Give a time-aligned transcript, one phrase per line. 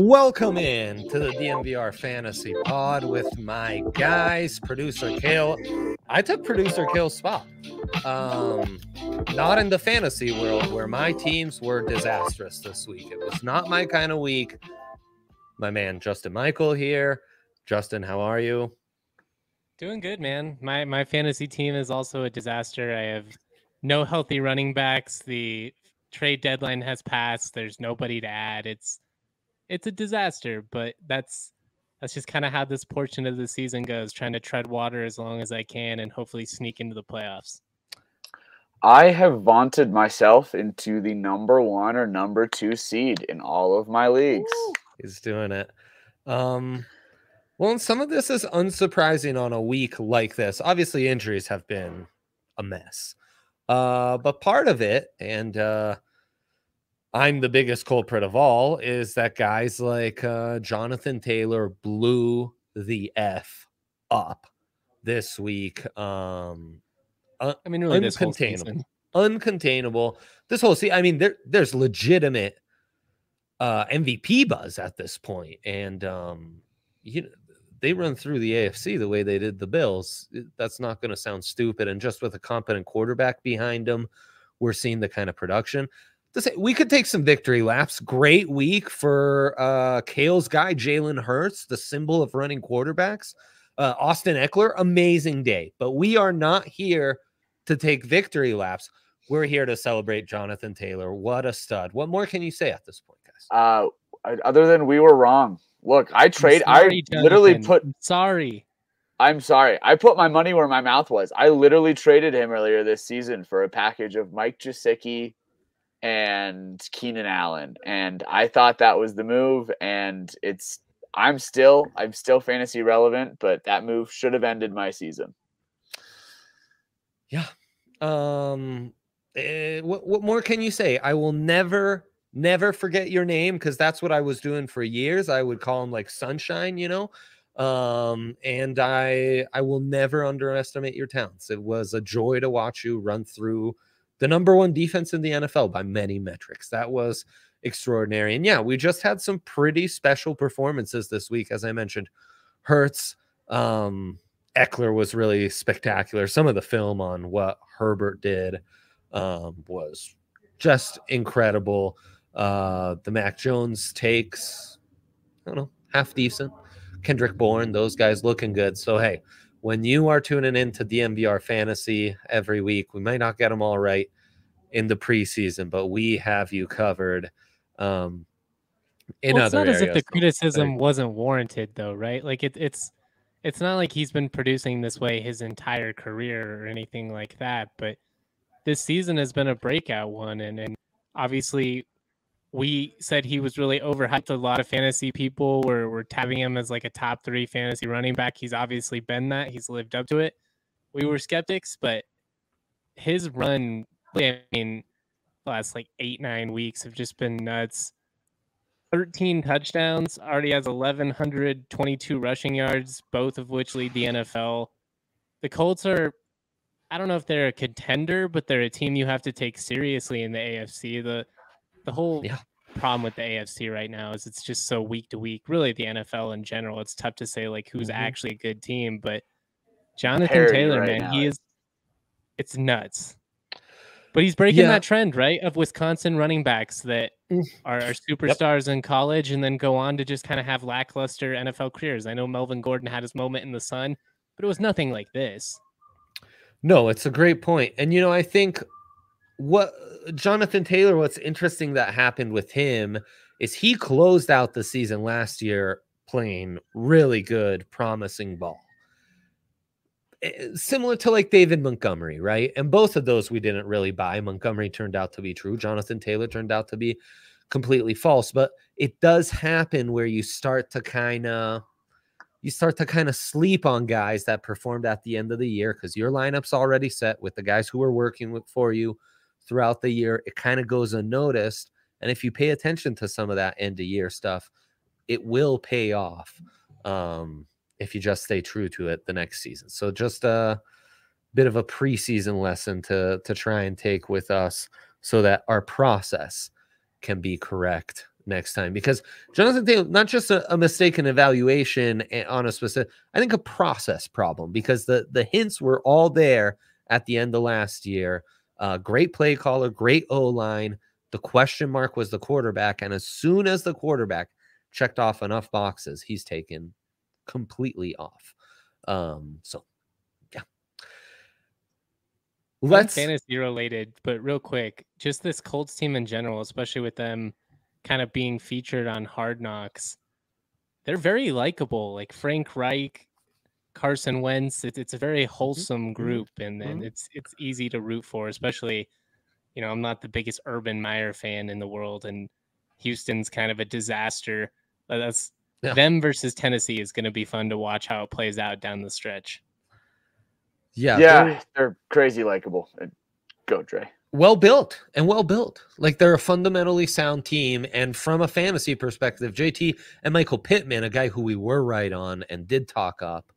[0.00, 5.58] Welcome in to the DMVR Fantasy Pod with my guys, producer Kale.
[6.08, 7.46] I took producer Kale's spot.
[8.06, 8.80] Um,
[9.34, 13.10] not in the fantasy world where my teams were disastrous this week.
[13.10, 14.56] It was not my kind of week.
[15.58, 17.20] My man Justin Michael here.
[17.66, 18.72] Justin, how are you?
[19.76, 20.56] Doing good, man.
[20.62, 22.96] My my fantasy team is also a disaster.
[22.96, 23.26] I have
[23.82, 25.18] no healthy running backs.
[25.18, 25.74] The
[26.10, 27.52] trade deadline has passed.
[27.52, 28.64] There's nobody to add.
[28.64, 29.00] It's
[29.72, 31.50] it's a disaster, but that's
[32.00, 35.02] that's just kind of how this portion of the season goes, trying to tread water
[35.04, 37.60] as long as I can and hopefully sneak into the playoffs.
[38.82, 43.88] I have vaunted myself into the number one or number two seed in all of
[43.88, 44.50] my leagues.
[45.00, 45.70] He's doing it.
[46.26, 46.84] Um,
[47.56, 50.60] well, and some of this is unsurprising on a week like this.
[50.62, 52.08] Obviously, injuries have been
[52.58, 53.14] a mess.
[53.68, 55.94] Uh, but part of it, and uh,
[57.14, 63.12] I'm the biggest culprit of all, is that guys like uh, Jonathan Taylor blew the
[63.16, 63.66] F
[64.10, 64.46] up
[65.02, 65.84] this week.
[65.98, 66.80] Um,
[67.40, 68.58] un- I mean, really, this whole uncontainable.
[68.58, 68.84] season.
[69.14, 70.16] uncontainable.
[70.48, 72.58] This whole see, I mean, there there's legitimate
[73.60, 76.62] uh MVP buzz at this point, and um,
[77.02, 77.28] you know,
[77.80, 80.28] they run through the AFC the way they did the Bills.
[80.56, 84.08] That's not going to sound stupid, and just with a competent quarterback behind them,
[84.60, 85.88] we're seeing the kind of production.
[86.34, 88.00] To say, we could take some victory laps.
[88.00, 93.34] Great week for uh Kale's guy, Jalen Hurts, the symbol of running quarterbacks.
[93.78, 95.72] Uh, Austin Ekeler, amazing day.
[95.78, 97.18] But we are not here
[97.66, 98.90] to take victory laps.
[99.30, 101.14] We're here to celebrate Jonathan Taylor.
[101.14, 101.92] What a stud.
[101.92, 103.46] What more can you say at this point, guys?
[103.50, 105.58] Uh, other than we were wrong.
[105.82, 106.62] Look, I I'm trade.
[106.64, 107.66] sorry, I literally Jonathan.
[107.66, 107.82] put.
[107.84, 108.66] I'm sorry.
[109.18, 109.78] I'm sorry.
[109.82, 111.32] I put my money where my mouth was.
[111.36, 115.34] I literally traded him earlier this season for a package of Mike Gesicki
[116.02, 119.70] and Keenan Allen, and I thought that was the move.
[119.80, 120.80] And it's.
[121.14, 121.84] I'm still.
[121.96, 125.34] I'm still fantasy relevant, but that move should have ended my season.
[127.30, 127.46] Yeah.
[128.00, 128.92] Um
[129.36, 130.98] eh, what what more can you say?
[130.98, 135.28] I will never never forget your name because that's what I was doing for years.
[135.28, 137.10] I would call him like sunshine, you know.
[137.56, 141.50] Um and I I will never underestimate your talents.
[141.50, 143.74] It was a joy to watch you run through
[144.22, 146.68] the number one defense in the NFL by many metrics.
[146.68, 147.24] That was
[147.64, 148.36] extraordinary.
[148.36, 152.08] And yeah, we just had some pretty special performances this week as I mentioned.
[152.60, 153.16] Hurts
[153.48, 154.20] um
[154.56, 156.28] Ekeler was really spectacular.
[156.28, 158.60] Some of the film on what Herbert did
[159.10, 160.14] um, was
[160.60, 161.98] just incredible.
[162.32, 164.78] Uh, the Mac Jones takes,
[165.44, 166.52] I don't know, half decent.
[167.02, 168.78] Kendrick Bourne, those guys looking good.
[168.78, 169.22] So hey,
[169.62, 173.62] when you are tuning in into DMVR fantasy every week, we might not get them
[173.62, 174.10] all right
[174.72, 177.30] in the preseason, but we have you covered.
[177.78, 178.26] Um,
[179.22, 179.94] in well, it's other not as if areas.
[179.94, 182.24] the criticism wasn't warranted, though, right?
[182.24, 182.90] Like it, it's
[183.44, 187.68] it's not like he's been producing this way his entire career or anything like that.
[187.78, 187.98] But
[188.64, 190.74] this season has been a breakout one, and and
[191.14, 191.86] obviously
[192.52, 194.30] we said he was really overhyped.
[194.30, 197.86] A lot of fantasy people were were tabbing him as like a top three fantasy
[197.86, 198.36] running back.
[198.36, 199.48] He's obviously been that.
[199.48, 200.34] He's lived up to it.
[200.92, 202.04] We were skeptics, but
[202.96, 204.84] his run, I mean,
[205.46, 207.92] last like eight nine weeks have just been nuts.
[208.92, 214.66] 13 touchdowns, already has 1,122 rushing yards, both of which lead the NFL.
[215.40, 216.12] The Colts are,
[216.90, 219.56] I don't know if they're a contender, but they're a team you have to take
[219.56, 221.02] seriously in the AFC.
[221.02, 221.24] The
[221.84, 222.38] the whole Yeah.
[222.74, 225.42] problem with the AFC right now is it's just so week to week.
[225.48, 227.94] Really, the NFL in general, it's tough to say like who's Mhm.
[227.94, 228.98] actually a good team.
[228.98, 229.22] But
[229.98, 231.38] Jonathan Taylor, right man, now he is-.
[232.38, 233.16] It's nuts.
[234.14, 234.68] But he's breaking Yeah.
[234.68, 235.40] that trend, right?
[235.40, 237.44] Of Wisconsin running backs that Mm.
[237.64, 241.34] are, are superstars in college and then go on to just kind of have lackluster
[241.34, 242.06] NFL careers.
[242.06, 243.96] I know Melvin Gordon had his moment in the sun,
[244.36, 245.58] but it was nothing like this.
[246.62, 247.72] No, it's a great point.
[247.78, 248.62] And you know, I think
[249.38, 249.72] what
[250.14, 252.98] Jonathan Taylor, what's interesting that happened with him
[253.40, 258.60] is he closed out the season last year playing really good, promising ball.
[260.22, 262.52] Eh, Similar to like David Montgomery, right?
[262.56, 264.20] And both of those we didn't really buy.
[264.20, 265.56] Montgomery turned out to be true.
[265.56, 266.98] Jonathan Taylor turned out to be
[267.50, 268.32] completely false.
[268.32, 271.62] But it does happen where you start to kind of
[272.42, 275.48] you start to kind of sleep on guys that performed at the end of the
[275.48, 278.98] year because your lineup's already set with the guys who are working with for you
[279.46, 280.22] throughout the year.
[280.26, 281.70] It kind of goes unnoticed.
[282.00, 284.50] And if you pay attention to some of that end of year stuff,
[285.08, 286.40] it will pay off
[286.84, 287.46] um,
[287.78, 289.68] if you just stay true to it the next season.
[289.68, 290.60] So just a
[291.34, 294.68] bit of a preseason lesson to to try and take with us
[295.00, 296.50] so that our process
[297.00, 299.02] can be correct next time because
[299.34, 304.06] Jonathan Taylor, not just a, a mistaken evaluation on a specific, I think a process
[304.06, 306.56] problem because the the hints were all there
[306.90, 308.24] at the end of last year.
[308.62, 310.78] Uh, great play caller, great O line.
[311.10, 314.28] The question mark was the quarterback, and as soon as the quarterback
[314.70, 316.72] checked off enough boxes, he's taken
[317.26, 318.34] completely off.
[318.86, 319.64] Um, so
[320.32, 320.42] yeah.
[322.62, 326.94] Let's Let's fantasy related, but real quick, just this Colts team in general, especially with
[326.94, 327.34] them
[327.82, 329.96] kind of being featured on Hard Knocks,
[330.84, 331.94] they're very likable.
[331.94, 333.08] Like Frank Reich,
[333.74, 336.86] Carson Wentz, it's, it's a very wholesome group, and, and mhm.
[336.86, 338.28] it's it's easy to root for.
[338.28, 338.88] Especially,
[339.54, 342.28] you know, I'm not the biggest Urban Meyer fan in the world, and
[342.78, 344.50] Houston's kind of a disaster.
[344.88, 345.74] But that's Yeah.
[345.74, 348.82] them versus Tennessee is going to be fun to watch how it plays out down
[348.82, 349.42] the stretch.
[350.74, 352.68] yeah, Yeah, they're- they're crazy likable.
[353.46, 353.88] Go, Dre.
[354.12, 355.64] well built and well built.
[355.78, 357.66] Like they're a fundamentally sound team.
[357.72, 361.92] And from a fantasy perspective, JT and Michael Pittman, a guy who we were right
[361.92, 363.31] on and did talk up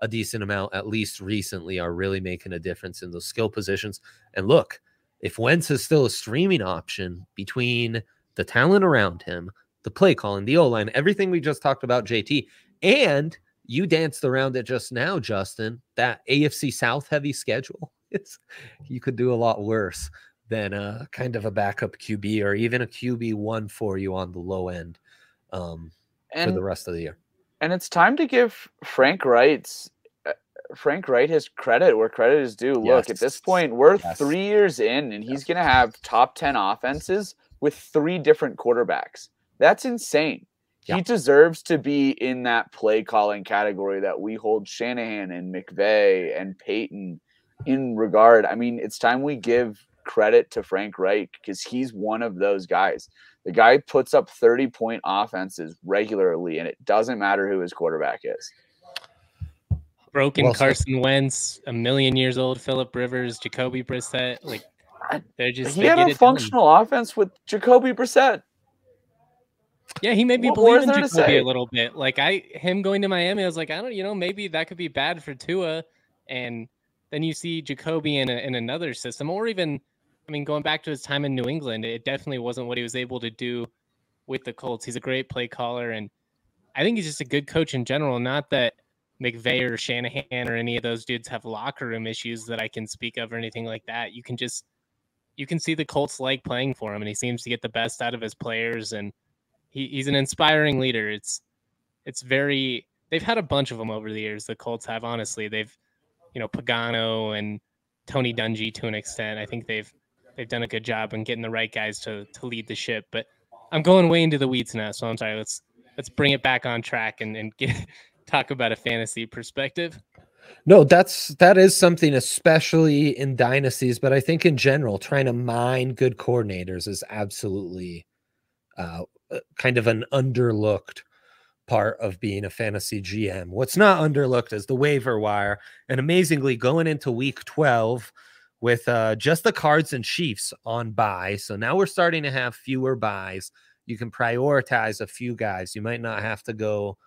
[0.00, 4.00] a decent amount, at least recently, are really making a difference in those skill positions.
[4.34, 4.80] And look,
[5.20, 8.02] if Wentz is still a streaming option between
[8.36, 9.50] the talent around him,
[9.82, 12.46] the play calling, the O line, everything we just talked about, JT,
[12.82, 13.36] and
[13.66, 17.92] you danced around it just now, Justin, that AFC South heavy schedule.
[18.10, 18.38] It's
[18.86, 20.10] you could do a lot worse
[20.48, 24.32] than a kind of a backup QB or even a QB one for you on
[24.32, 24.98] the low end
[25.52, 25.92] um,
[26.34, 27.18] for the rest of the year.
[27.60, 29.90] And it's time to give Frank Reich's
[30.26, 30.32] uh,
[30.76, 32.74] Frank Reich his credit where credit is due.
[32.74, 34.18] Look, at this point, we're Yes.
[34.18, 39.28] three years in, and he's going to have top ten offenses with three different quarterbacks.
[39.58, 40.46] That's insane.
[40.84, 40.96] Yeah.
[40.96, 46.40] He deserves to be in that play calling category that we hold Shanahan and McVay
[46.40, 47.20] and Peyton
[47.66, 48.46] in regard.
[48.46, 52.64] I mean, it's time we give credit to Frank Reich because he's one of those
[52.66, 53.10] guys.
[53.48, 58.20] The guy puts up 30 point offenses regularly, and it doesn't matter who his quarterback
[58.22, 58.52] is.
[60.12, 60.58] broken Well said.
[60.58, 64.36] Carson Wentz, a million years old Philip Rivers, Jacoby Brissett.
[64.42, 64.64] Like
[65.38, 66.18] they're just he they had get a it done.
[66.18, 68.42] functional offense with Jacoby Brissett.
[70.02, 71.96] Yeah, he made me What believe is in Jacoby a little bit.
[71.96, 74.68] Like I him going to Miami, I was like, I don't, you know, maybe that
[74.68, 75.84] could be bad for Tua.
[76.28, 76.68] And
[77.10, 79.80] then you see Jacoby in a, in another system, or even,
[80.28, 82.82] I mean, going back to his time in New England, it definitely wasn't what he
[82.82, 83.66] was able to do
[84.26, 84.84] with the Colts.
[84.84, 86.10] He's a great play caller, and
[86.76, 88.18] I think he's just a good coach in general.
[88.20, 88.74] Not that
[89.22, 92.86] McVay or Shanahan or any of those dudes have locker room issues that I can
[92.86, 94.12] speak of or anything like that.
[94.12, 94.64] You can just
[95.36, 97.68] you can see the Colts like playing for him, and he seems to get the
[97.70, 99.12] best out of his players, and
[99.70, 101.08] he, he's an inspiring leader.
[101.08, 101.40] It's
[102.04, 104.44] it's very they've had a bunch of them over the years.
[104.44, 105.74] The Colts have honestly, they've
[106.34, 107.60] you know Pagano and
[108.06, 109.38] Tony Dungy to an extent.
[109.38, 109.90] I think they've
[110.38, 113.04] they've done a good job in getting the right guys to to lead the ship.
[113.12, 113.26] But
[113.72, 115.36] I'm going way into the weeds now, so I'm sorry.
[115.36, 115.60] Let's
[115.98, 117.86] let's bring it back on track and and get
[118.26, 120.00] talk about a fantasy perspective.
[120.64, 125.34] No, that's that is something, especially in dynasties, but I think in general, trying to
[125.34, 128.06] mine good coordinators is absolutely
[128.78, 131.02] uh, uh kind of an underlooked
[131.66, 133.48] part of being a fantasy GM.
[133.48, 138.10] What's not underlooked is the waiver wire, and amazingly, going into week 12
[138.60, 141.36] with uh, just the Cards and Chiefs on bye.
[141.36, 143.52] So now we're starting to have fewer byes.
[143.86, 145.74] You can prioritize a few guys.
[145.74, 146.98] You might not have to go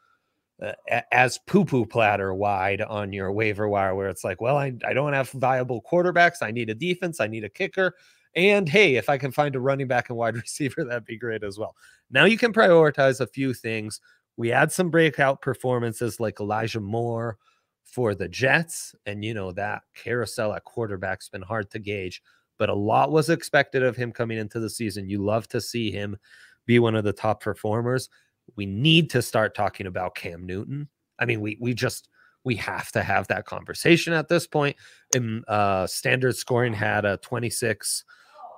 [0.62, 0.74] uh,
[1.12, 4.94] as poo poo platter wide on your waiver wire, where it's like, well, I, I
[4.94, 6.42] don't have viable quarterbacks.
[6.42, 7.20] I need a defense.
[7.20, 7.96] I need a kicker.
[8.36, 11.44] And hey, if I can find a running back and wide receiver, that'd be great
[11.44, 11.76] as well.
[12.10, 14.00] Now you can prioritize a few things.
[14.38, 17.38] We had some breakout performances like Elijah Moore
[17.84, 18.96] for the Jets.
[19.06, 22.22] And you know, that carousel at quarterback's been hard to gauge,
[22.58, 25.10] but a lot was expected of him coming into the season.
[25.10, 26.18] You love to see him
[26.66, 28.10] be one of the top performers.
[28.56, 30.90] We need to start talking about Cam Newton.
[31.20, 32.08] I mean, we we just
[32.44, 34.76] we have to have that conversation at this point.
[35.14, 38.04] In uh, standard scoring had a 26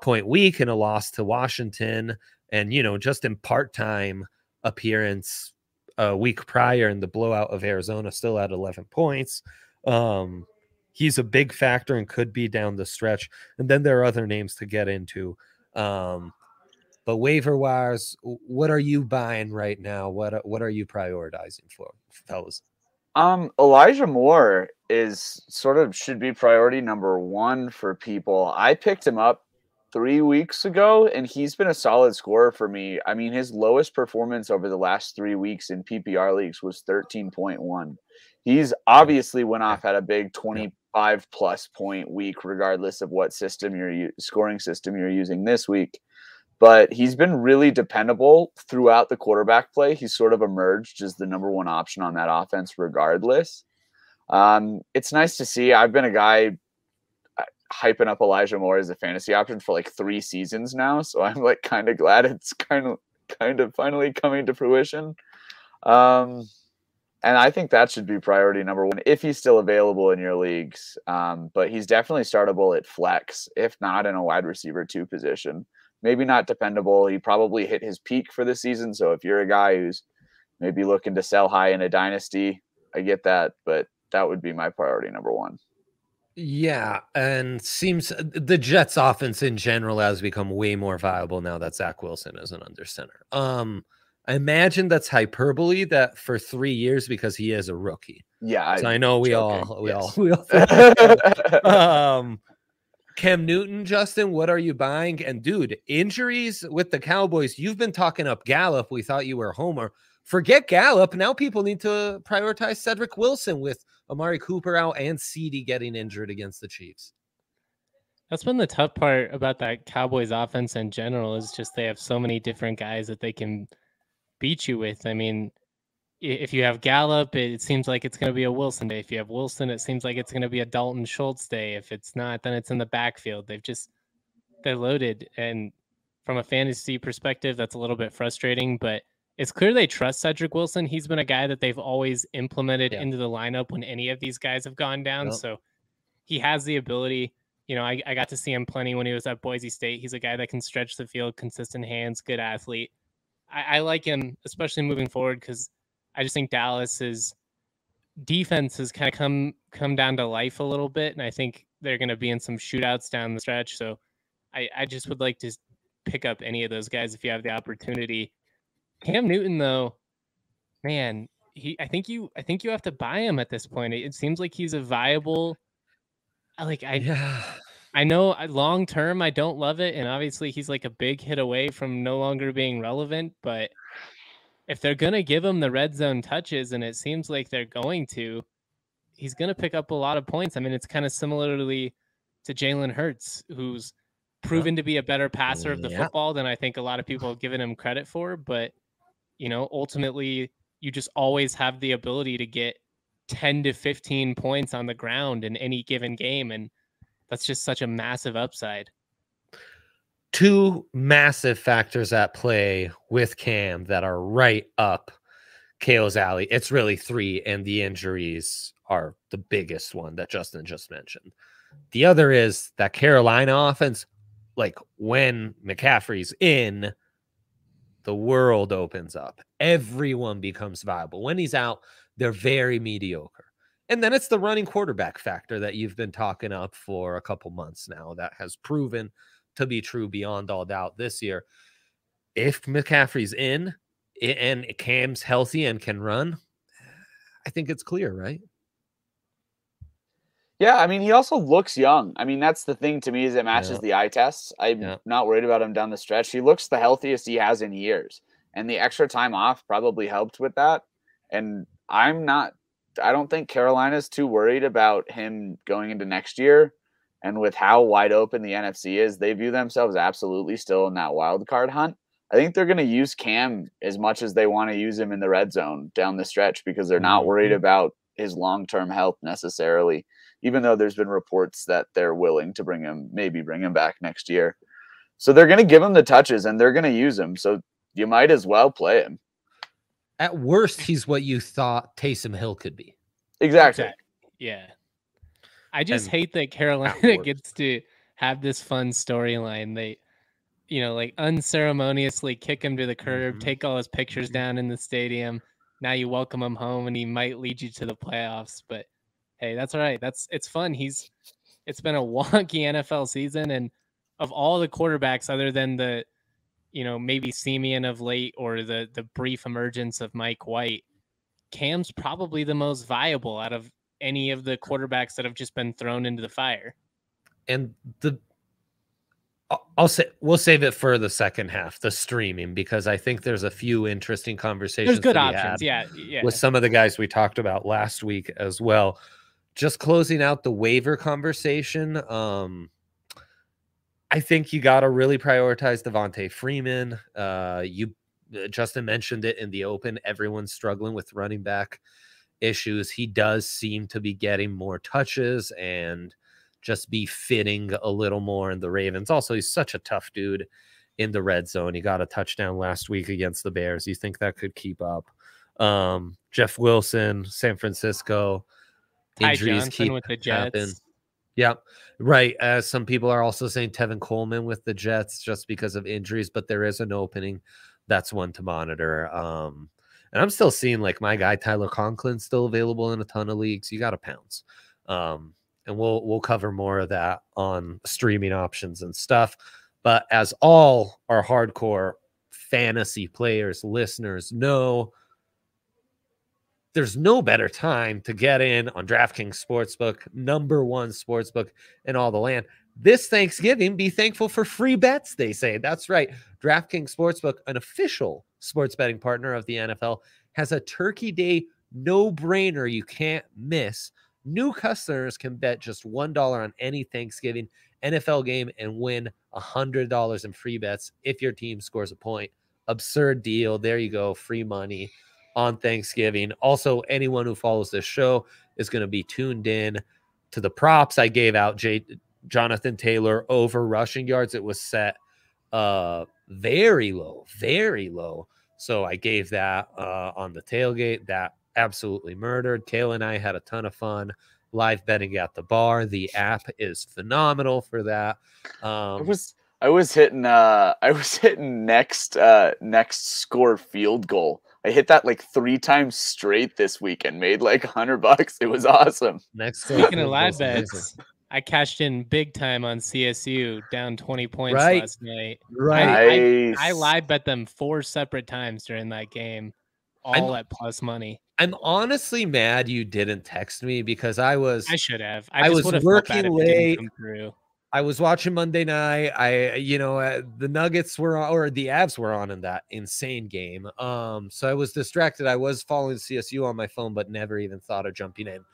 [0.02, 2.18] point week and a loss to Washington,
[2.52, 4.26] and you know, just in part time
[4.64, 5.54] appearance
[5.98, 9.44] a week prior in the blowout of Arizona, still at 11 points.
[9.86, 10.46] Um,
[10.92, 13.30] he's a big factor and could be down the stretch.
[13.58, 15.38] And then there are other names to get into.
[15.76, 16.34] Um,
[17.06, 20.10] but waiver wires, what are you buying right now?
[20.10, 22.62] What what are you prioritizing for, fellas?
[23.16, 28.54] Um, Elijah Moore is sort of should be priority number one for people.
[28.56, 29.46] I picked him up
[29.94, 33.00] three weeks ago, and he's been a solid scorer for me.
[33.06, 37.96] I mean, his lowest performance over the last three weeks in PPR leagues was 13.1.
[38.44, 43.76] He's obviously went off at a big 25 plus point week, regardless of what system
[43.76, 46.00] you're scoring system you're using this week.
[46.60, 49.96] But he's been really dependable throughout the quarterback play.
[49.96, 53.64] He's sort of emerged as the number one option on that offense, regardless.
[54.30, 55.74] Um, it's nice to see.
[55.74, 56.58] I've been a guy
[57.82, 61.02] hyping up Elijah Moore as a fantasy option for like three seasons now.
[61.02, 63.00] So I'm like kind of glad it's kind of
[63.40, 65.16] kind of finally coming to fruition.
[65.84, 66.48] Um,
[67.24, 70.36] and I think that should be priority number one if he's still available in your
[70.36, 70.98] leagues.
[71.08, 75.66] Um, but he's definitely startable at flex, if not in a wide receiver two position.
[76.02, 77.08] Maybe not dependable.
[77.08, 78.94] He probably hit his peak for the season.
[78.94, 80.04] So if you're a guy who's
[80.60, 82.62] maybe looking to sell high in a dynasty,
[82.94, 83.54] I get that.
[83.66, 85.60] But that would be my priority number one.
[86.36, 91.58] Yeah, and seems uh, the Jets offense in general has become way more viable now
[91.60, 93.26] that Zach Wilson is an under center.
[93.32, 93.86] Um,
[94.28, 98.26] I imagine that's hyperbole that for three years because he is a rookie.
[98.42, 99.70] Yeah, so I, I know we joking.
[99.70, 100.18] all we yes.
[100.18, 101.72] all we all
[102.20, 102.40] um
[103.16, 105.24] Cam Newton, Justin, what are you buying?
[105.24, 108.88] And dude, injuries with the Cowboys, you've been talking up Gallup.
[108.92, 109.92] We thought you were Homer.
[110.24, 111.14] Forget Gallup.
[111.14, 116.30] Now people need to prioritize Cedric Wilson with Amari Cooper out and CeeDee getting injured
[116.30, 117.14] against the Chiefs.
[118.30, 122.00] That's been the tough part about that Cowboys offense in general is just they have
[122.00, 123.68] so many different guys that they can
[124.40, 125.06] beat you with.
[125.06, 125.52] I mean,
[126.20, 129.00] if you have Gallup, it seems like it's going to be a Wilson day.
[129.00, 131.76] If you have Wilson, it seems like it's going to be a Dalton Schultz day.
[131.76, 133.46] If it's not, then it's in the backfield.
[133.46, 133.90] They've just
[134.64, 135.74] they're loaded, and
[136.26, 138.78] from a fantasy perspective, that's a little bit frustrating.
[138.78, 139.04] But
[139.38, 140.86] it's clear they trust Cedric Wilson.
[140.86, 143.02] He's been a guy that they've always implemented yeah.
[143.02, 145.28] into the lineup when any of these guys have gone down.
[145.28, 145.36] Yep.
[145.36, 145.58] So
[146.26, 147.34] he has the ability.
[147.68, 150.02] You know, I, I got to see him plenty when he was at Boise State.
[150.02, 152.92] He's a guy that can stretch the field, consistent hands, good athlete.
[153.52, 155.70] I, I like him, especially moving forward, because
[156.16, 157.34] I just think Dallas's
[158.26, 161.66] defense has kind of come come down to life a little bit, and I think
[161.82, 163.78] they're going to be in some shootouts down the stretch.
[163.78, 163.98] So
[164.54, 165.52] I, I just would like to
[166.06, 168.32] pick up any of those guys if you have the opportunity
[169.04, 169.96] Cam Newton, though,
[170.84, 173.94] man, he I think you I think you have to buy him at this point.
[173.94, 175.58] It, seems like he's a viable.
[176.60, 177.44] Like I yeah.
[177.94, 181.40] I know long term I don't love it, and obviously he's like a big hit
[181.40, 183.34] away from no longer being relevant.
[183.44, 183.72] But
[184.68, 188.08] if they're gonna give him the red zone touches, and it seems like they're going
[188.14, 188.44] to,
[189.16, 190.58] he's gonna pick up a lot of points.
[190.58, 191.94] I mean, it's kind of similarly
[192.46, 193.94] to Jalen Hurts, who's
[194.42, 195.98] proven to be a better passer of the yeah.
[196.00, 198.36] football than I think a lot of people have given him credit for.
[198.38, 198.74] But
[199.44, 202.78] you know, ultimately, you just always have the ability to get
[203.28, 206.52] 10 to 15 points on the ground in any given game.
[206.52, 206.70] And
[207.30, 208.90] that's just such a massive upside.
[210.32, 215.12] Two massive factors at play with Cam that are right up
[215.82, 216.48] KO's alley.
[216.50, 221.34] It's really three, and the injuries are the biggest one that Justin just mentioned.
[221.92, 224.06] The other is that Carolina offense,
[224.56, 226.94] like when McCaffrey's in,
[228.04, 229.42] the world opens up.
[229.60, 231.24] Everyone becomes viable.
[231.24, 231.82] When he's out,
[232.18, 233.46] they're very mediocre.
[233.90, 237.52] And then it's the running quarterback factor that you've been talking up for a couple
[237.52, 239.12] months now that has proven
[239.56, 241.44] to be true beyond all doubt this year.
[242.36, 243.74] If McCaffrey's in
[244.22, 246.38] and Cam's healthy and can run,
[247.46, 248.42] I think it's clear, right?
[250.64, 252.14] Yeah, I mean, he also looks young.
[252.16, 253.78] I mean, that's the thing to me is it matches Yeah.
[253.82, 254.54] the eye tests.
[254.60, 254.96] I'm Yeah.
[255.06, 256.32] not worried about him down the stretch.
[256.32, 258.22] He looks the healthiest he has in years,
[258.54, 260.84] and the extra time off probably helped with that.
[261.30, 262.54] And I'm not.
[263.02, 266.74] I don't think Carolina's too worried about him going into next year.
[267.24, 271.14] And with how wide open the NFC is, they view themselves absolutely still in that
[271.14, 271.98] wild card hunt.
[272.32, 275.12] I think they're going to use Cam as much as they want to use him
[275.12, 277.56] in the red zone down the stretch because they're not worried Mhm.
[277.58, 280.06] about his long term health necessarily
[280.46, 283.96] even though there's been reports that they're willing to bring him, maybe bring him back
[284.02, 284.58] next year.
[285.18, 287.38] So they're going to give him the touches and they're going to use him.
[287.38, 287.62] So
[287.94, 289.20] you might as well play him.
[290.20, 292.94] At worst, he's what you thought Taysom Hill could be.
[293.40, 293.86] Exactly.
[293.86, 294.02] Exact-
[294.38, 294.66] Yeah.
[295.72, 297.80] I just And hate that Carolina gets to
[298.16, 299.74] have this fun storyline.
[299.74, 299.98] They,
[300.68, 303.40] you know, like unceremoniously kick him to the curb, Mhm.
[303.40, 305.42] take all his pictures down in the stadium.
[305.84, 308.64] Now you welcome him home and he might lead you to the playoffs.
[308.70, 308.86] But
[309.40, 310.00] hey, that's all right.
[310.00, 310.74] That's it's fun.
[310.74, 311.12] He's
[311.68, 313.52] it's been a wonky NFL season.
[313.52, 313.70] And
[314.18, 316.06] of all the quarterbacks, other than the,
[316.72, 320.86] you know, maybe Siemian of late or the the brief emergence of Mike White,
[321.52, 325.74] Cam's probably the most viable out of any of the quarterbacks that have just been
[325.74, 326.76] thrown into the fire.
[327.50, 328.18] and the
[329.78, 333.44] I'll- say we'll save it for the second half, the streaming, because I think there's
[333.44, 334.88] a few interesting conversations.
[334.88, 335.62] There's good options.
[335.62, 335.86] Yeah.
[335.96, 336.24] Yeah.
[336.24, 339.00] with some of the guys we talked about last week as well.
[339.56, 341.98] Just closing out the waiver conversation.
[342.10, 342.70] Um,
[344.12, 347.00] I think you got to really prioritize Devonta Freeman.
[347.16, 347.96] Uh, you
[348.36, 350.00] uh, Justin mentioned it in the open.
[350.06, 351.80] Everyone's struggling with running back
[352.42, 352.92] issues.
[352.92, 356.14] He does seem to be getting more touches and
[356.64, 359.10] just be fitting a little more in the Ravens.
[359.10, 360.48] Also, he's such a tough dude
[360.98, 361.74] in the red zone.
[361.74, 363.86] He got a touchdown last week against the Bears.
[363.86, 365.06] You think that could keep up?
[365.60, 368.46] Um, Jeff Wilson, San Francisco.
[369.20, 370.68] Injuries keep with the happen.
[370.68, 370.82] Jets.
[371.36, 371.64] Yep.
[372.00, 372.36] Right.
[372.40, 376.30] As some people are also saying Tevin Coleman with the Jets just because of injuries,
[376.30, 377.42] but there is an opening.
[377.88, 379.14] That's one to monitor.
[379.14, 379.70] Um,
[380.12, 383.38] and I'm still seeing like my guy Tyler Conklin still available in a ton of
[383.38, 383.72] leagues.
[383.72, 384.44] You got to pounce.
[384.88, 385.34] Um,
[385.66, 389.36] and we'll we'll cover more of that on streaming options and stuff.
[389.84, 391.94] But as all our hardcore
[392.32, 394.94] fantasy players, listeners know,
[396.74, 401.50] there's no better time to get in on DraftKings Sportsbook, number one sportsbook
[401.86, 402.46] in all the land.
[402.76, 405.58] This Thanksgiving, be thankful for free bets, they say.
[405.58, 406.10] That's right.
[406.42, 410.00] DraftKings Sportsbook, an official sports betting partner of the NFL,
[410.32, 413.92] has a Turkey Day no brainer you can't miss.
[414.26, 417.48] New customers can bet just $1 on any Thanksgiving
[417.84, 422.32] NFL game and win $100 in free bets if your team scores a point.
[422.68, 423.58] Absurd deal.
[423.58, 424.14] There you go.
[424.14, 424.92] Free money
[425.36, 426.32] on Thanksgiving.
[426.42, 428.26] Also, anyone who follows this show
[428.58, 429.78] is going to be tuned in
[430.32, 431.58] to the props I gave out.
[431.58, 431.86] Jay,
[432.28, 434.36] Jonathan Taylor over rushing yards.
[434.36, 434.98] It was set
[435.52, 438.28] uh very low, very low.
[438.58, 441.06] So I gave that uh on the tailgate.
[441.08, 442.66] That absolutely murdered.
[442.66, 444.12] Kayla and I had a ton of fun
[444.52, 445.86] live betting at the bar.
[445.86, 448.18] The app is phenomenal for that.
[448.62, 454.08] I Um, was I was hitting uh I was hitting next uh next score field
[454.08, 454.42] goal.
[454.66, 458.38] I hit that like three times straight this week and made like a hundred bucks.
[458.42, 459.20] It was awesome.
[459.34, 460.96] next Speaking of live bets,
[461.32, 464.82] I cashed in big time on CSU down 20 points Right.
[464.82, 465.40] last night.
[465.58, 466.52] right?
[466.52, 466.58] Nice.
[466.60, 469.52] I live bet them four separate times during that game,
[470.06, 471.20] I'm- all at plus money.
[471.40, 475.28] I'm honestly mad you didn't text me because I was I should have.
[475.32, 477.32] I, I was would have felt bad working if it didn't late.
[477.74, 479.10] I was watching Monday night.
[479.18, 482.66] I, you know, uh, the Nuggets were on, or the Avs were on in that
[482.70, 483.68] insane game.
[483.80, 485.26] Um, so I was distracted.
[485.26, 488.46] I was following CSU on my phone, but never even thought of jumping in.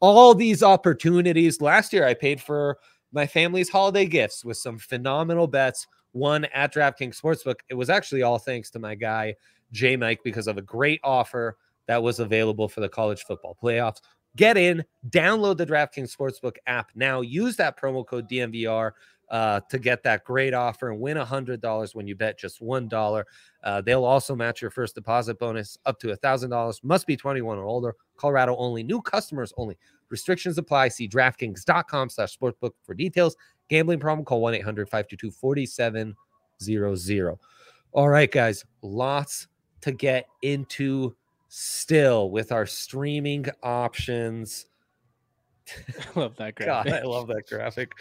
[0.00, 1.60] All these opportunities.
[1.60, 2.78] Last year, I paid for
[3.12, 5.86] my family's holiday gifts with some phenomenal bets.
[6.12, 7.56] One at DraftKings Sportsbook.
[7.68, 9.36] It was actually all thanks to my guy
[9.72, 11.56] J Mike because of a great offer
[11.86, 14.00] that was available for the college football playoffs.
[14.36, 17.20] Get in, download the DraftKings Sportsbook app now.
[17.20, 18.92] Use that promo code DMVR
[19.30, 23.24] uh, to get that great offer and win $100 when you bet just $1.
[23.64, 26.84] Uh, they'll also match your first deposit bonus up to $1,000.
[26.84, 27.96] Must be 21 or older.
[28.16, 28.82] Colorado only.
[28.82, 29.78] New customers only.
[30.10, 30.88] Restrictions apply.
[30.88, 33.36] See DraftKings.com slash sportsbook for details.
[33.68, 37.38] Gambling problem, call 1-800-522-4700.
[37.92, 38.64] All right, guys.
[38.82, 39.46] Lots
[39.82, 41.14] to get into
[41.48, 44.66] still with our streaming options.
[46.16, 47.04] I love that God, graphic.
[47.04, 47.92] I love that graphic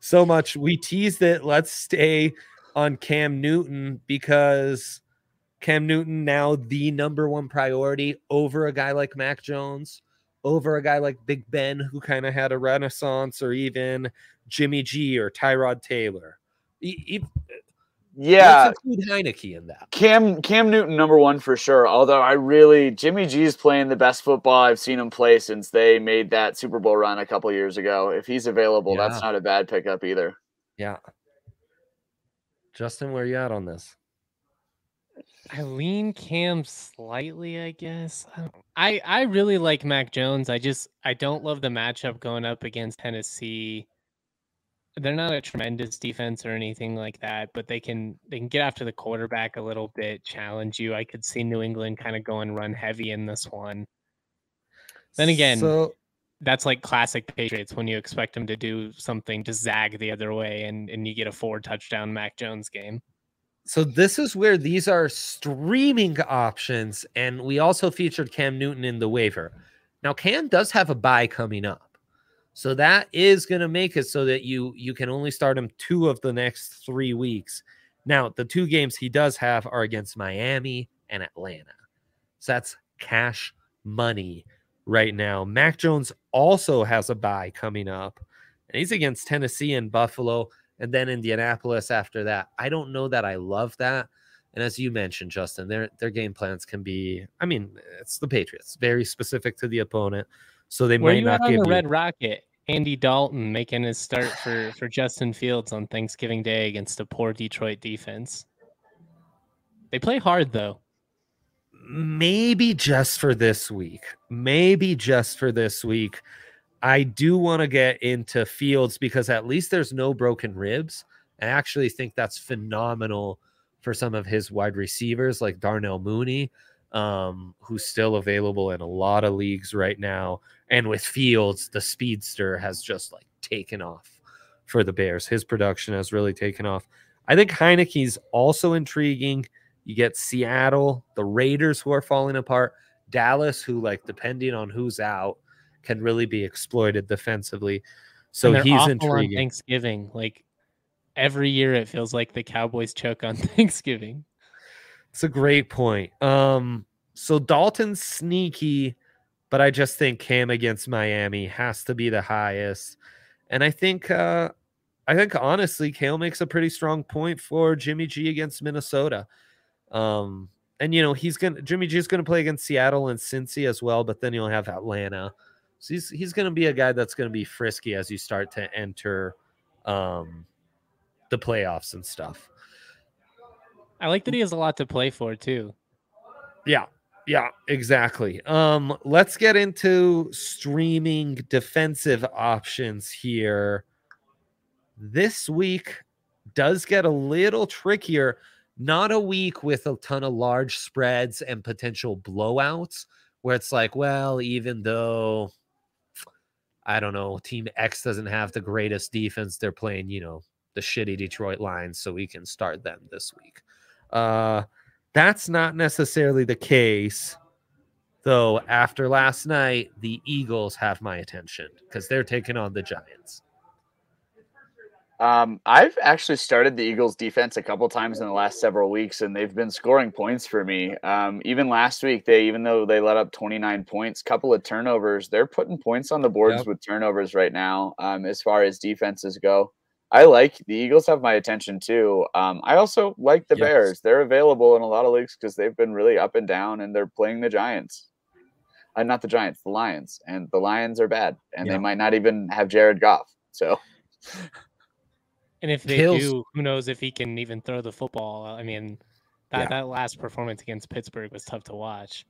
[0.00, 0.56] so much.
[0.56, 1.44] We teased it.
[1.44, 2.34] Let's stay
[2.76, 5.00] on Cam Newton because
[5.60, 10.02] Cam Newton now the number one priority over a guy like Mac Jones,
[10.44, 14.10] over a guy like Big Ben, who kind of had a renaissance, or even
[14.48, 16.38] Jimmy G or Tyrod Taylor.
[16.80, 17.48] E- e-
[18.20, 19.86] Yeah, Let's include Heinicke in that.
[19.92, 21.86] Cam Cam Newton number one for sure.
[21.86, 26.00] Although I really Jimmy G's playing the best football I've seen him play since they
[26.00, 28.10] made that Super Bowl run a couple years ago.
[28.10, 29.06] If he's available, Yeah.
[29.08, 30.34] that's not a bad pickup either.
[30.76, 30.96] Yeah.
[32.74, 33.94] Justin, where you at on this?
[35.52, 38.26] I lean Cam slightly, I guess.
[38.36, 40.50] I don't- I I really like Mac Jones.
[40.50, 43.86] I just I don't love the matchup going up against Tennessee.
[45.00, 48.60] They're not a tremendous defense or anything like that, but they can they can get
[48.62, 50.94] after the quarterback a little bit, challenge you.
[50.94, 53.86] I could see New England kind of going run heavy in this one.
[55.16, 55.92] Then again, so
[56.40, 60.32] That's like classic Patriots when you expect them to do something to zag the other
[60.34, 63.00] way and, and you get a four touchdown Mac Jones game.
[63.66, 68.98] so this is where these are streaming options, and we also featured Cam Newton in
[68.98, 69.52] the waiver.
[70.02, 71.87] Now, Cam does have a bye coming up,
[72.58, 75.70] so that is going to make it so that you you can only start him
[75.78, 77.62] two of the next three weeks.
[78.04, 81.70] Now, the two games he does have are against Miami and Atlanta,
[82.40, 84.44] so that's cash money
[84.86, 85.44] right now.
[85.44, 88.18] Mac Jones also has a bye coming up,
[88.70, 90.48] and he's against Tennessee and Buffalo
[90.80, 92.48] and then Indianapolis after that.
[92.58, 94.08] I don't know that I love that.
[94.54, 97.24] And as you mentioned, Justin, their their game plans can be.
[97.40, 100.26] I mean, it's the Patriots, very specific to the opponent,
[100.68, 101.70] so they Where might you not on give the you.
[101.70, 102.46] Red Rocket?
[102.68, 107.32] Andy Dalton making his start for for Justin Fields on Thanksgiving Day against a poor
[107.32, 108.46] Detroit defense.
[109.90, 110.80] They play hard though.
[111.88, 114.02] maybe just for this week.
[114.30, 116.20] Maybe just for this week.
[116.82, 121.04] I do want to get into Fields because at least there's no broken ribs.
[121.40, 123.40] I actually think that's phenomenal
[123.80, 126.50] for some of his wide receivers like Darnell Mooney,
[126.92, 130.40] um, who's still available in a lot of leagues right now.
[130.70, 134.20] And with Fields, the speedster has just like taken off
[134.66, 135.26] for the Bears.
[135.26, 136.86] His production has really taken off.
[137.26, 139.46] I think Heinicke's also intriguing.
[139.84, 142.74] You get Seattle, the Raiders who are falling apart,
[143.10, 145.38] Dallas, who like depending on who's out,
[145.82, 147.82] can really be exploited defensively.
[148.32, 149.38] So he's intriguing.
[149.38, 150.10] Thanksgiving.
[150.12, 150.44] Like
[151.16, 154.24] every year it feels like the Cowboys choke on Thanksgiving.
[155.10, 156.12] It's a great point.
[156.22, 158.96] Um, so Dalton's sneaky,
[159.50, 162.96] but I just think Cam against Miami has to be the highest.
[163.50, 164.50] And I think uh
[165.08, 169.26] I think honestly, Kale makes a pretty strong point for Jimmy G against Minnesota.
[169.90, 173.66] Um, and you know, he's gonna Jimmy G is gonna play against Seattle and Cincy
[173.66, 175.32] as well, but then you'll have Atlanta.
[175.78, 178.72] So he's he's gonna be a guy that's gonna be frisky as you start to
[178.74, 179.34] enter
[179.86, 180.44] um
[181.30, 182.50] the playoffs and stuff.
[184.00, 185.74] I like that he has a lot to play for too.
[186.66, 186.86] Yeah.
[187.26, 188.40] Yeah, exactly.
[188.46, 193.84] Um, let's get into streaming defensive options here.
[194.96, 196.02] This week
[196.54, 198.38] does get a little trickier.
[198.78, 203.04] Not a week with a ton of large spreads and potential blowouts
[203.42, 205.52] where it's like, well, even though
[206.86, 210.40] I don't know, team X doesn't have the greatest defense, they're playing, you know,
[210.74, 213.60] the shitty Detroit Lions, so we can start them this week.
[214.12, 214.62] Uh
[215.14, 217.36] that's not necessarily the case,
[218.24, 218.60] though.
[218.68, 223.42] After last night, the Eagles have my attention because they're taking on the Giants.
[225.20, 229.20] Um, I've actually started the Eagles defense a couple times in the last several weeks,
[229.20, 230.94] and they've been scoring points for me.
[230.98, 235.28] Um, even last week, they even though they let up 29 points, couple of turnovers,
[235.28, 236.66] they're putting points on the boards Yep.
[236.68, 237.94] with turnovers right now.
[237.98, 239.72] Um, as far as defenses go,
[240.10, 242.26] I like the Eagles have my attention too.
[242.34, 243.60] Um, I also like the Yes.
[243.66, 244.00] Bears.
[244.00, 246.94] They're available in a lot of leagues because they've been really up and down, and
[246.94, 248.06] they're playing the Giants.
[248.96, 251.74] Uh, not the Giants, the Lions, and the Lions are bad, and Yeah.
[251.74, 253.28] they might not even have Jared Goff.
[253.52, 253.78] So.
[255.60, 258.46] And if they Kills- do, who knows if he can even throw the football?
[258.46, 258.98] I mean,
[259.50, 259.68] that, Yeah.
[259.68, 262.24] that last performance against Pittsburgh was tough to watch.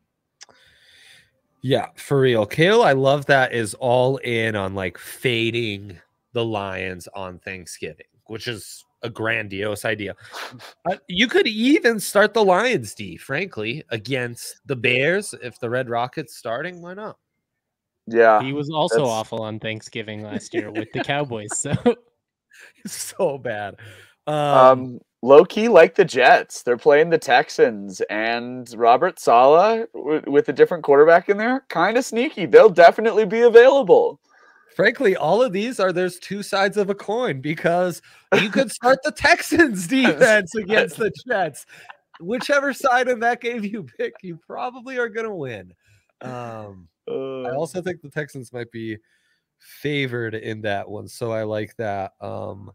[1.61, 2.47] Yeah, for real.
[2.47, 5.99] Kale, I love that is all in on like fading
[6.33, 10.15] the Lions on Thanksgiving, which is a grandiose idea.
[10.91, 15.91] Uh, you could even start the Lions D, frankly, against the Bears if the Red
[15.91, 16.81] Rockets starting.
[16.81, 17.19] Why not?
[18.07, 18.41] Yeah.
[18.43, 21.57] He was also that's- awful on Thanksgiving last year with the Cowboys.
[21.59, 21.75] So
[22.87, 23.77] so bad.
[24.27, 26.63] Um, Um, low key like the Jets.
[26.63, 31.65] They're playing the Texans and Robert Saleh w- with a different quarterback in there.
[31.69, 32.47] Kind of sneaky.
[32.47, 34.21] They'll definitely be available.
[34.79, 38.01] Frankly, all of these are there's two sides of a coin because
[38.41, 41.67] you could start the Texans defense against the Jets.
[42.21, 45.75] Whichever side of that game you pick, you probably are going to win.
[46.21, 48.99] Um, I Uh, also think the Texans might be
[49.59, 52.13] favored in that one, so I like that.
[52.21, 52.71] Um,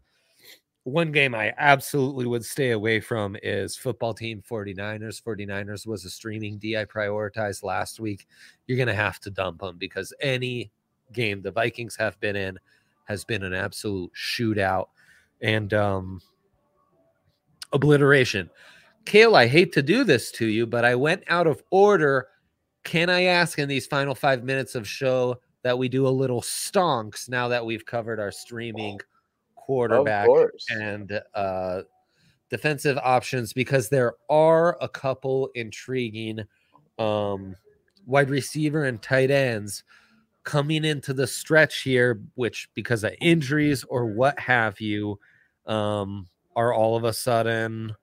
[0.82, 5.22] one game I absolutely would stay away from is football team 49ers.
[5.22, 8.26] 49ers was a streaming D I prioritized last week.
[8.66, 10.70] You're going to have to dump them because any
[11.14, 12.58] game the Vikings have been in
[13.04, 14.86] has been an absolute shootout
[15.40, 16.20] and um,
[17.72, 18.50] obliteration.
[19.04, 22.28] Kale, I hate to do this to you, but I went out of order.
[22.82, 26.40] Can I ask in these final five minutes of show that we do a little
[26.40, 28.98] stonks now that we've covered our streaming
[29.54, 30.28] quarterback
[30.70, 31.82] and uh,
[32.50, 36.40] defensive options because there are a couple intriguing
[36.98, 37.56] um,
[38.06, 39.84] wide receiver and tight ends
[40.44, 45.18] coming into the stretch here, which because of injuries or what have you,
[45.66, 47.94] um, are all of a sudden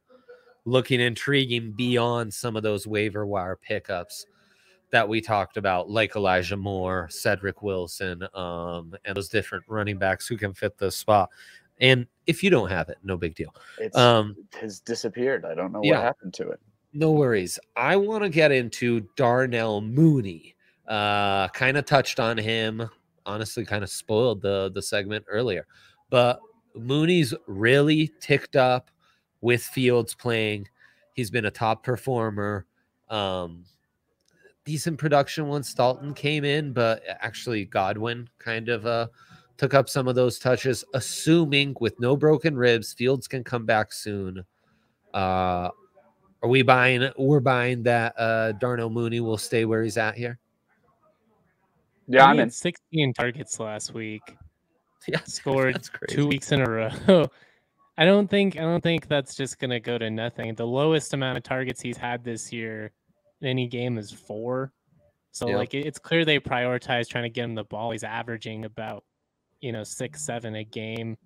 [0.66, 4.26] looking intriguing beyond some of those waiver wire pickups
[4.92, 10.28] that we talked about, like Elijah Moore, Cedric Wilson, um, and those different running backs
[10.28, 11.30] who can fit the spot.
[11.80, 13.56] And if you don't have it, no big deal.
[13.80, 15.46] It's Um, it has disappeared.
[15.46, 15.96] I don't know yeah.
[15.96, 16.60] what happened to it.
[16.94, 17.58] no worries.
[17.76, 20.56] I want to get into Darnell Mooney.
[20.88, 22.90] Uh, kind of touched on him.
[23.26, 25.66] Honestly, kind of spoiled the the segment earlier,
[26.10, 26.40] but
[26.76, 28.90] Mooney's really ticked up
[29.42, 30.68] with Fields playing.
[31.14, 32.66] He's been a top performer.
[33.10, 33.66] Um,
[34.66, 39.08] decent production once Dalton came in, but actually Goodwin kind of uh
[39.58, 40.84] took up some of those touches.
[40.94, 44.44] Assuming with no broken ribs, Fields can come back soon.
[45.14, 45.70] Uh,
[46.42, 47.12] are we buying?
[47.18, 50.40] We're buying that uh Darnell Mooney will stay where he's at here.
[52.08, 54.22] Yeah, I'm had 16 targets last week.
[55.08, 56.92] Yeah, Scored two weeks in a row.
[57.98, 60.54] I don't think I don't think that's just gonna go to nothing.
[60.54, 62.92] The lowest amount of targets he's had this year
[63.42, 64.72] in any game is four.
[65.32, 65.56] So Yeah.
[65.58, 67.90] like it's clear they prioritize trying to get him the ball.
[67.90, 69.04] He's averaging about
[69.60, 71.18] you know six seven a game.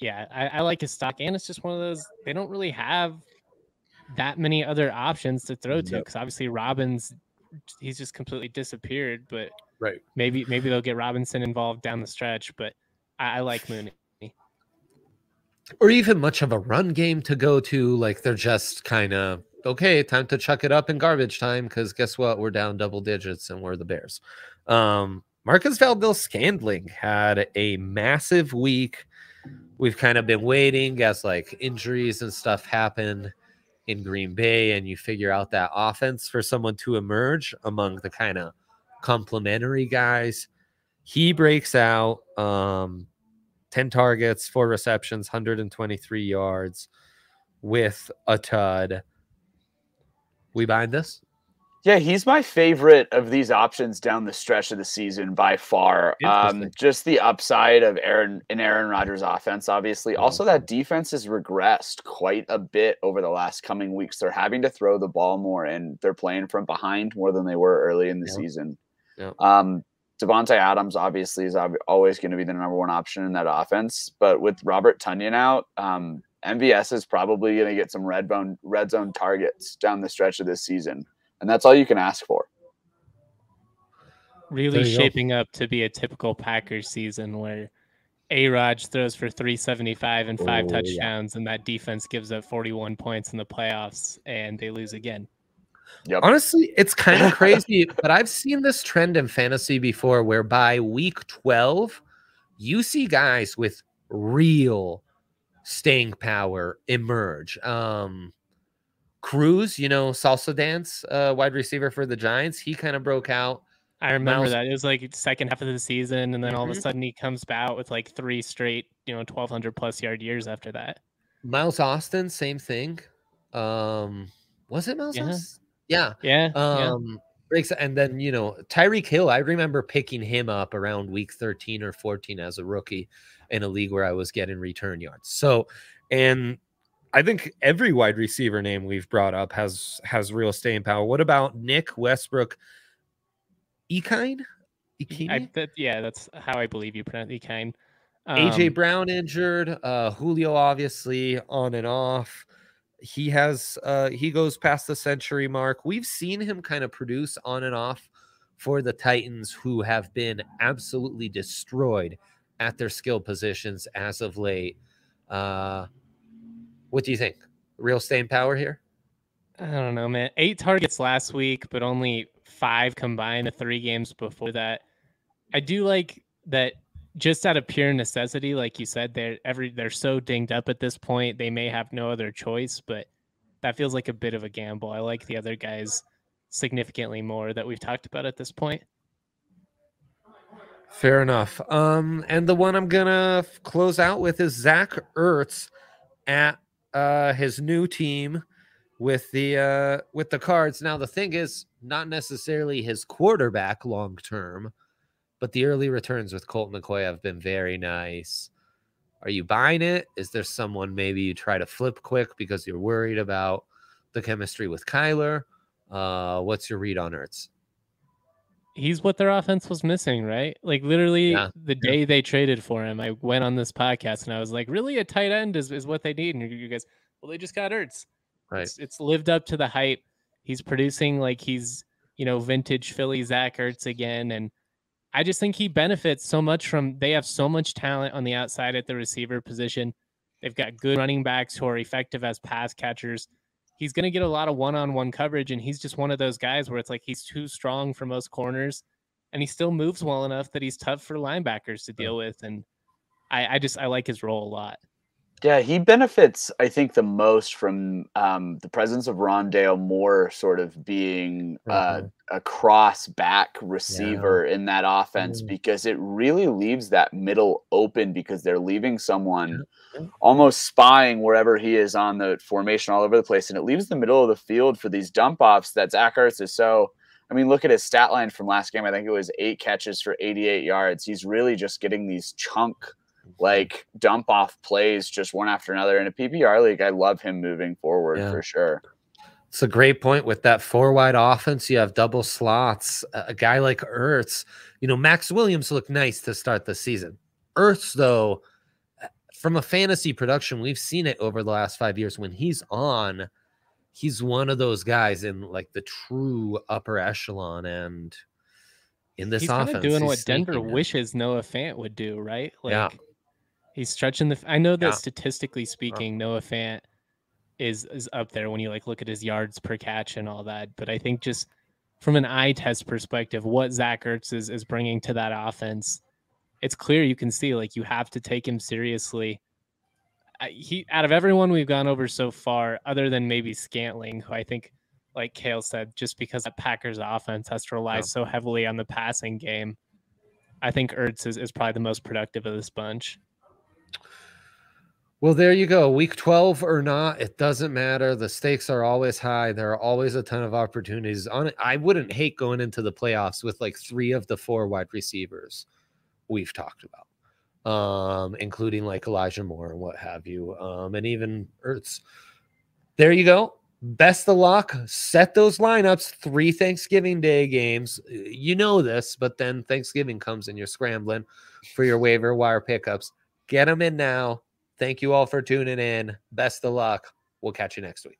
[0.00, 2.70] Yeah, I, I like his stock, and it's just one of those they don't really
[2.70, 3.20] have
[4.16, 6.00] that many other options to throw to Nope.
[6.04, 7.12] because obviously Robbins
[7.80, 9.26] he's just completely disappeared.
[9.28, 10.00] But Right.
[10.16, 12.54] maybe maybe they'll get Robinson involved down the stretch.
[12.56, 12.74] But
[13.18, 13.92] I, I like Mooney.
[15.80, 17.96] or even much of a run game to go to.
[17.96, 21.92] Like they're just kind of okay, time to chuck it up in garbage time because
[21.92, 22.38] guess what?
[22.38, 24.20] We're down double digits and we're the Bears.
[24.66, 29.06] Um, Marquez Valdes-Scantling had a massive week.
[29.78, 33.32] We've kind of been waiting as like injuries and stuff happen
[33.86, 38.10] in Green Bay, and you figure out that offense for someone to emerge among the
[38.10, 38.52] kind of
[39.02, 40.48] complementary guys.
[41.02, 42.20] He breaks out.
[42.38, 43.06] Um,
[43.74, 46.88] 10 targets, four receptions, 123 yards
[47.60, 49.02] with a tud.
[50.52, 51.20] We buying this?
[51.84, 56.16] Yeah, he's my favorite of these options down the stretch of the season by far.
[56.24, 60.14] Um, just the upside of Aaron in Aaron Rodgers' offense, obviously.
[60.14, 60.18] Mhm.
[60.20, 64.18] Also, that defense has regressed quite a bit over the last coming weeks.
[64.18, 67.56] They're having to throw the ball more, and they're playing from behind more than they
[67.56, 68.34] were early in the Yep.
[68.36, 68.78] season.
[69.18, 69.34] Yep.
[69.40, 69.84] Um,
[70.22, 71.54] Davante Adams obviously is
[71.86, 75.34] always going to be the number one option in that offense, but with Robert Tonyan
[75.34, 80.00] out, um, MVS is probably going to get some red bone red zone targets down
[80.00, 81.04] the stretch of this season,
[81.44, 82.46] and that's all you can ask for.
[84.50, 85.02] really There you go.
[85.02, 87.70] shaping up to be a typical Packers season where
[88.30, 90.80] A Raj throws for 375 and five Oh, yeah.
[90.80, 95.28] touchdowns, and that defense gives up 41 points in the playoffs, and they lose again.
[96.06, 96.20] Yep.
[96.22, 100.80] Honestly, it's kind of crazy, but I've seen this trend in fantasy before where by
[100.80, 102.00] week 12,
[102.56, 105.02] you see guys with real
[105.64, 107.58] staying power emerge.
[107.58, 108.32] Um
[109.24, 113.30] Cruz, you know, salsa dance, uh, wide receiver for the Giants, he kind of broke
[113.30, 113.62] out.
[114.02, 116.64] I remember Miles- that it was like second half of the season, and then all
[116.64, 120.20] of a sudden he comes out with like three straight, you know, 1,200 plus yard
[120.20, 121.00] years after that.
[121.42, 122.98] Miles Austin, same thing.
[123.54, 124.26] Um,
[124.68, 125.28] was it Miles Yeah.
[125.30, 125.64] Austin?
[125.88, 126.12] Yeah.
[126.20, 126.90] Yeah, yeah.
[126.92, 129.30] Um, breaks and then you know Tyreek Hill.
[129.30, 133.08] I remember picking him up around week 13 or 14 as a rookie
[133.50, 135.30] in a league where I was getting return yards.
[135.30, 135.66] So,
[136.10, 136.58] and
[137.14, 141.04] I think every wide receiver name we've brought up has has real staying power.
[141.04, 142.58] What about Nick Westbrook?
[143.90, 144.40] Ikhine?
[145.30, 147.72] I, that, yeah, that's how I believe you pronounce Ikhine.
[148.28, 149.78] AJ Um, Brown injured.
[149.82, 152.44] Uh, Julio obviously on and off.
[152.98, 155.84] He has uh, he goes past the century mark.
[155.84, 158.08] We've seen him kind of produce on and off
[158.56, 162.18] for the Titans, who have been absolutely destroyed
[162.58, 164.78] at their skill positions as of late.
[165.28, 165.86] Uh,
[166.94, 167.34] what do you think?
[167.76, 168.80] Real staying power here?
[169.58, 170.30] I don't know, man.
[170.36, 174.82] Eight targets last week, but only five combined the three games before that.
[175.52, 176.74] I do like that
[177.16, 180.78] just out of pure necessity, like you said, they're every they're so dinged up at
[180.78, 183.06] this point, they may have no other choice, but
[183.62, 184.90] that feels like a bit of a gamble.
[184.90, 186.00] I like the other guys
[186.50, 188.82] significantly more that we've talked about at this point.
[190.90, 191.60] Fair enough.
[191.68, 195.70] Um, and the one I'm gonna f- close out with is Zach Ertz
[196.28, 196.58] at
[196.94, 198.42] uh his new team
[198.98, 200.82] with the uh with the cards.
[200.82, 204.72] Now the thing is not necessarily his quarterback long term,
[205.40, 208.50] but the early returns with Colt McCoy have been very nice.
[209.22, 210.06] Are you buying it?
[210.16, 213.64] Is there someone maybe you try to flip quick because you're worried about
[214.12, 215.42] the chemistry with Kyler?
[215.90, 217.48] Uh, what's your read on Ertz?
[218.74, 220.56] He's what their offense was missing, right?
[220.62, 221.50] Like literally Yeah.
[221.54, 224.68] the day they traded for him, I went on this podcast and I was like,
[224.68, 226.34] really a tight end is, is what they need.
[226.34, 226.84] And you- you guys,
[227.22, 228.06] well, they just got Ertz.
[228.50, 228.62] Right.
[228.62, 230.00] It's, it's lived up to the hype.
[230.42, 231.84] He's producing like he's,
[232.16, 234.30] you know, vintage Philly Zach Ertz again.
[234.32, 234.50] And
[235.12, 238.34] I just think he benefits so much from they have so much talent on the
[238.34, 239.94] outside at the receiver position.
[240.42, 243.28] They've got good running backs who are effective as pass catchers.
[243.76, 245.50] He's going to get a lot of one on one coverage.
[245.50, 248.30] And he's just one of those guys where it's like he's too strong for most
[248.30, 248.82] corners.
[249.32, 252.42] And he still moves well enough that he's tough for linebackers to deal with.
[252.42, 252.64] And
[253.30, 254.78] I, I just, I like his role a lot.
[255.42, 260.58] Yeah, he benefits, I think, the most from um, the presence of Rondale Moore sort
[260.58, 262.10] of being uh, Mhm.
[262.30, 265.48] a cross back receiver in that offense Mhm.
[265.48, 269.64] because it really leaves that middle open because they're leaving someone
[269.98, 270.06] Yeah.
[270.22, 273.50] almost spying wherever he is on the formation all over the place.
[273.50, 276.40] And it leaves the middle of the field for these dump offs that Zach Ertz
[276.40, 276.92] is so.
[277.30, 278.84] I mean, look at his stat line from last game.
[278.86, 281.04] I think it was eight catches for 88 yards.
[281.04, 282.76] He's really just getting these chunk
[283.38, 286.80] like dump off plays just one after another in a PPR league.
[286.80, 288.30] I love him moving forward Yeah.
[288.30, 288.82] for sure.
[289.48, 291.70] It's a great point with that four wide offense.
[291.70, 293.04] You have double slots.
[293.12, 294.44] A a guy like Ertz,
[294.80, 297.16] you know, Maxx Williams looked nice to start the season.
[297.56, 298.42] Ertz, though,
[299.02, 302.18] uh, from a fantasy production, we've seen it over the last five years.
[302.18, 303.28] When he's on,
[303.92, 307.64] he's one of those guys in like the true upper echelon.
[307.64, 308.16] And
[309.18, 310.64] in this he's offense, kind of doing what Denver it.
[310.64, 312.52] wishes Noah Fant would do, right?
[312.64, 312.88] Like Yeah.
[313.74, 314.38] He's stretching the.
[314.46, 314.92] I know that Yeah.
[314.92, 315.70] statistically uh-huh.
[315.72, 316.80] speaking, Noah Fant
[317.58, 320.44] is is up there when you like look at his yards per catch and all
[320.44, 320.70] that.
[320.76, 321.46] But I think just
[322.00, 326.00] from an eye test perspective, what Zach Ertz is is bringing to that offense,
[326.62, 329.40] it's clear you can see like you have to take him seriously.
[330.50, 334.42] He out of everyone we've gone over so far, other than maybe Scantling, who I
[334.44, 334.72] think
[335.14, 338.00] like Kale said, just because that Packers offense has to rely Yeah.
[338.02, 339.76] so heavily on the passing game,
[340.60, 343.18] I think Ertz is, is probably the most productive of this bunch.
[345.24, 345.90] Well, there you go.
[345.90, 348.14] Week 12 or not, it doesn't matter.
[348.14, 349.52] The stakes are always high.
[349.52, 351.26] There are always a ton of opportunities.
[351.26, 354.88] On I wouldn't hate going into the playoffs with like three of the four wide
[354.92, 355.64] receivers
[356.28, 361.48] we've talked about, um, including like Elijah Moore and what have you, um, and even
[361.64, 362.00] Ertz.
[362.98, 363.54] There you go.
[363.80, 364.74] Best of luck.
[364.84, 366.16] Set those lineups.
[366.16, 367.98] Three Thanksgiving Day games.
[368.10, 371.24] You know this, but then Thanksgiving comes and you're scrambling
[371.74, 373.10] for your waiver wire pickups.
[373.48, 374.42] Get them in now.
[374.78, 376.16] Thank you all for tuning in.
[376.32, 377.06] Best of luck.
[377.42, 378.18] We'll catch you next week.